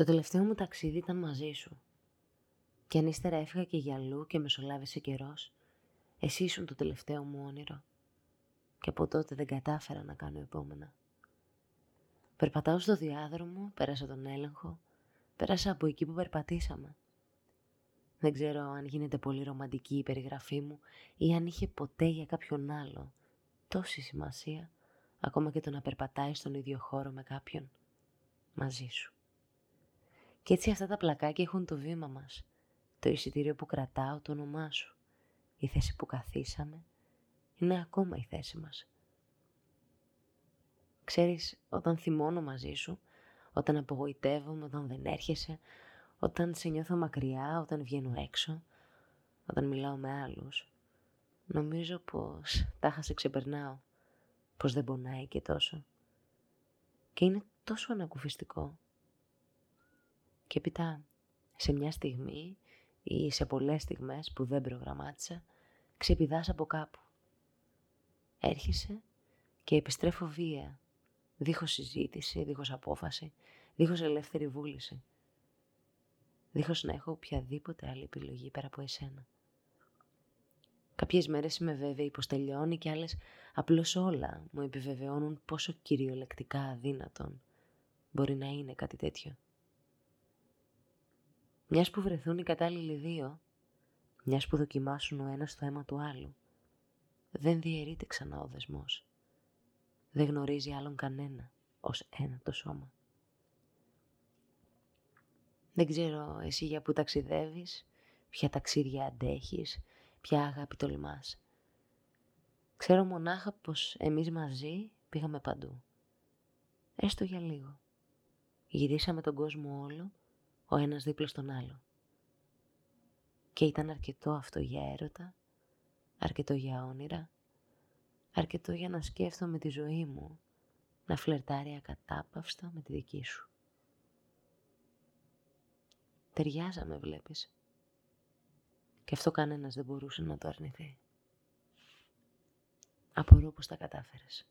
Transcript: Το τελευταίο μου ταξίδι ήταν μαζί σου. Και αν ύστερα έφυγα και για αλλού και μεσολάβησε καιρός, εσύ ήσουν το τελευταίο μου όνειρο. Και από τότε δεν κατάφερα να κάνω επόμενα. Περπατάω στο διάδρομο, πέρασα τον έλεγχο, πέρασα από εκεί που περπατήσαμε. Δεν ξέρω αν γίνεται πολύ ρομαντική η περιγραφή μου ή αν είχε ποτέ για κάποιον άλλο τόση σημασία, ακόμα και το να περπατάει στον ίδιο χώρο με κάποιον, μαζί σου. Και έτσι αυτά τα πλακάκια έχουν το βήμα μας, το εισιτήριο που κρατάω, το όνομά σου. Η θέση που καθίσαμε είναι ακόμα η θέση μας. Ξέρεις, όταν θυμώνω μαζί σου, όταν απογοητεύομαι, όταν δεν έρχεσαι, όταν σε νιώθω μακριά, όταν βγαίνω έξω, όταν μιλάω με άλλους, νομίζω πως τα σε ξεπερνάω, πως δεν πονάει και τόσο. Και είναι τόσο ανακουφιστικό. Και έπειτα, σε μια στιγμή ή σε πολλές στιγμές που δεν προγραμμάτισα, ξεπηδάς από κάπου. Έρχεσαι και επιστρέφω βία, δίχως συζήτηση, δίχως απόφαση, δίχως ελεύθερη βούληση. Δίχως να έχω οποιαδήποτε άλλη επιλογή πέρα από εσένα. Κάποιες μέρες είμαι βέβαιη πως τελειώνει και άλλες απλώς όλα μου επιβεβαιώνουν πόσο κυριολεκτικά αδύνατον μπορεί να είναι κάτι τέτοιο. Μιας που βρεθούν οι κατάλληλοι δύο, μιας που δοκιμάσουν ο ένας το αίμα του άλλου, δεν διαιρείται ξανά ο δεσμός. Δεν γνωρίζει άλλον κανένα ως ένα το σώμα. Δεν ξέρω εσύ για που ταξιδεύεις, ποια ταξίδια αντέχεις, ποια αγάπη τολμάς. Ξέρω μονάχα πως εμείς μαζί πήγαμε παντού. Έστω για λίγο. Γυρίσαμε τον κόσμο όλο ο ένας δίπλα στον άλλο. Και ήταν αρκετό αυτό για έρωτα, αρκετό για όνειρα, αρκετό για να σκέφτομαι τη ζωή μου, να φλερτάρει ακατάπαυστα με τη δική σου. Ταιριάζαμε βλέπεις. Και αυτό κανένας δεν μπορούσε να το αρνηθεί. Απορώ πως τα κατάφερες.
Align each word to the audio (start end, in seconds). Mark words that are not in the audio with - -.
Το 0.00 0.06
τελευταίο 0.06 0.44
μου 0.44 0.54
ταξίδι 0.54 0.98
ήταν 0.98 1.16
μαζί 1.16 1.52
σου. 1.52 1.80
Και 2.88 2.98
αν 2.98 3.06
ύστερα 3.06 3.36
έφυγα 3.36 3.64
και 3.64 3.76
για 3.76 3.94
αλλού 3.94 4.26
και 4.26 4.38
μεσολάβησε 4.38 4.98
καιρός, 5.00 5.52
εσύ 6.20 6.44
ήσουν 6.44 6.66
το 6.66 6.74
τελευταίο 6.74 7.22
μου 7.22 7.44
όνειρο. 7.46 7.82
Και 8.80 8.90
από 8.90 9.06
τότε 9.06 9.34
δεν 9.34 9.46
κατάφερα 9.46 10.02
να 10.02 10.14
κάνω 10.14 10.38
επόμενα. 10.38 10.92
Περπατάω 12.36 12.78
στο 12.78 12.96
διάδρομο, 12.96 13.72
πέρασα 13.74 14.06
τον 14.06 14.26
έλεγχο, 14.26 14.78
πέρασα 15.36 15.70
από 15.70 15.86
εκεί 15.86 16.06
που 16.06 16.12
περπατήσαμε. 16.12 16.96
Δεν 18.18 18.32
ξέρω 18.32 18.60
αν 18.60 18.84
γίνεται 18.84 19.18
πολύ 19.18 19.42
ρομαντική 19.42 19.96
η 19.96 20.02
περιγραφή 20.02 20.60
μου 20.60 20.80
ή 21.16 21.34
αν 21.34 21.46
είχε 21.46 21.66
ποτέ 21.66 22.06
για 22.06 22.26
κάποιον 22.26 22.70
άλλο 22.70 23.12
τόση 23.68 24.00
σημασία, 24.00 24.70
ακόμα 25.20 25.50
και 25.50 25.60
το 25.60 25.70
να 25.70 25.80
περπατάει 25.80 26.34
στον 26.34 26.54
ίδιο 26.54 26.78
χώρο 26.78 27.10
με 27.10 27.22
κάποιον, 27.22 27.70
μαζί 28.54 28.86
σου. 28.86 29.14
Και 30.42 30.54
έτσι 30.54 30.70
αυτά 30.70 30.86
τα 30.86 30.96
πλακάκια 30.96 31.44
έχουν 31.44 31.64
το 31.64 31.76
βήμα 31.76 32.06
μας, 32.06 32.44
το 32.98 33.08
εισιτήριο 33.08 33.54
που 33.54 33.66
κρατάω, 33.66 34.20
το 34.20 34.32
όνομά 34.32 34.70
σου. 34.70 34.96
Η 35.58 35.66
θέση 35.66 35.96
που 35.96 36.06
καθίσαμε 36.06 36.84
είναι 37.56 37.80
ακόμα 37.80 38.16
η 38.16 38.26
θέση 38.30 38.58
μας. 38.58 38.88
Ξέρεις, 41.04 41.58
όταν 41.68 41.96
θυμώνω 41.96 42.42
μαζί 42.42 42.72
σου, 42.72 42.98
όταν 43.52 43.76
απογοητεύομαι, 43.76 44.64
όταν 44.64 44.86
δεν 44.86 45.04
έρχεσαι, 45.04 45.58
όταν 46.18 46.54
σε 46.54 46.68
νιώθω 46.68 46.96
μακριά, 46.96 47.60
όταν 47.60 47.82
βγαίνω 47.82 48.12
έξω, 48.16 48.62
όταν 49.46 49.68
μιλάω 49.68 49.96
με 49.96 50.22
άλλους, 50.22 50.72
νομίζω 51.46 51.98
πως 51.98 52.66
τα 52.80 53.02
σε 53.02 53.14
ξεπερνάω, 53.14 53.78
πως 54.56 54.72
δεν 54.72 54.84
πονάει 54.84 55.26
και 55.26 55.40
τόσο. 55.40 55.84
Και 57.14 57.24
είναι 57.24 57.42
τόσο 57.64 57.92
ανακουφιστικό. 57.92 58.78
Και 60.50 60.58
έπειτα, 60.58 61.02
σε 61.56 61.72
μια 61.72 61.90
στιγμή 61.90 62.58
ή 63.02 63.30
σε 63.30 63.46
πολλές 63.46 63.82
στιγμές 63.82 64.32
που 64.32 64.44
δεν 64.44 64.60
προγραμμάτισα, 64.62 65.42
ξεπηδάς 65.96 66.48
από 66.48 66.66
κάπου. 66.66 66.98
Έρχεσαι 68.40 69.02
και 69.64 69.76
επιστρέφω 69.76 70.26
βία, 70.26 70.78
δίχως 71.36 71.72
συζήτηση, 71.72 72.44
δίχως 72.44 72.70
απόφαση, 72.70 73.32
δίχως 73.76 74.00
ελεύθερη 74.00 74.48
βούληση. 74.48 75.02
Δίχως 76.52 76.82
να 76.82 76.92
έχω 76.92 77.10
οποιαδήποτε 77.10 77.88
άλλη 77.88 78.02
επιλογή 78.02 78.50
πέρα 78.50 78.66
από 78.66 78.80
εσένα. 78.80 79.26
Κάποιες 80.94 81.26
μέρες 81.26 81.56
είμαι 81.56 81.74
βέβαιη 81.74 82.10
πως 82.10 82.26
τελειώνει 82.26 82.78
και 82.78 82.90
άλλες 82.90 83.16
απλώς 83.54 83.96
όλα 83.96 84.44
μου 84.50 84.60
επιβεβαιώνουν 84.60 85.40
πόσο 85.44 85.72
κυριολεκτικά 85.82 86.60
αδύνατον 86.60 87.42
μπορεί 88.10 88.34
να 88.34 88.46
είναι 88.46 88.74
κάτι 88.74 88.96
τέτοιο. 88.96 89.36
Μιας 91.72 91.90
που 91.90 92.00
βρεθούν 92.00 92.38
οι 92.38 92.42
κατάλληλοι 92.42 92.94
δύο, 92.94 93.40
μιας 94.24 94.46
που 94.46 94.56
δοκιμάσουν 94.56 95.20
ο 95.20 95.26
ένας 95.26 95.54
το 95.56 95.66
αίμα 95.66 95.84
του 95.84 96.00
άλλου, 96.00 96.34
δεν 97.30 97.60
διαιρείται 97.60 98.06
ξανά 98.06 98.40
ο 98.40 98.46
δεσμός. 98.46 99.06
Δεν 100.10 100.26
γνωρίζει 100.26 100.72
άλλον 100.72 100.96
κανένα 100.96 101.52
ως 101.80 102.06
ένα 102.18 102.40
το 102.44 102.52
σώμα. 102.52 102.92
Δεν 105.74 105.86
ξέρω 105.86 106.38
εσύ 106.42 106.66
για 106.66 106.82
που 106.82 106.92
ταξιδεύεις, 106.92 107.86
ποια 108.30 108.48
ταξίδια 108.48 109.04
αντέχεις, 109.04 109.80
ποια 110.20 110.42
αγάπη 110.46 110.76
τολμάς. 110.76 111.40
Ξέρω 112.76 113.04
μονάχα 113.04 113.52
πως 113.52 113.94
εμείς 113.98 114.30
μαζί 114.30 114.90
πήγαμε 115.08 115.40
παντού. 115.40 115.82
Έστω 116.96 117.24
για 117.24 117.40
λίγο. 117.40 117.78
Γυρίσαμε 118.68 119.20
τον 119.20 119.34
κόσμο 119.34 119.80
όλο 119.80 120.10
ο 120.72 120.76
ένας 120.76 121.04
δίπλα 121.04 121.26
στον 121.26 121.50
άλλο. 121.50 121.80
Και 123.52 123.64
ήταν 123.64 123.90
αρκετό 123.90 124.30
αυτό 124.30 124.60
για 124.60 124.92
έρωτα, 124.92 125.34
αρκετό 126.18 126.54
για 126.54 126.84
όνειρα, 126.84 127.30
αρκετό 128.32 128.72
για 128.72 128.88
να 128.88 129.02
σκέφτομαι 129.02 129.58
τη 129.58 129.68
ζωή 129.68 130.04
μου, 130.04 130.40
να 131.06 131.16
φλερτάρει 131.16 131.76
ακατάπαυστα 131.76 132.70
με 132.74 132.80
τη 132.80 132.92
δική 132.92 133.24
σου. 133.24 133.48
Ταιριάζαμε 136.32 136.98
βλέπεις. 136.98 137.52
Και 139.04 139.14
αυτό 139.14 139.30
κανένας 139.30 139.74
δεν 139.74 139.84
μπορούσε 139.84 140.22
να 140.22 140.38
το 140.38 140.48
αρνηθεί. 140.48 140.98
Απορώ 143.12 143.52
πως 143.52 143.66
τα 143.66 143.76
κατάφερες. 143.76 144.46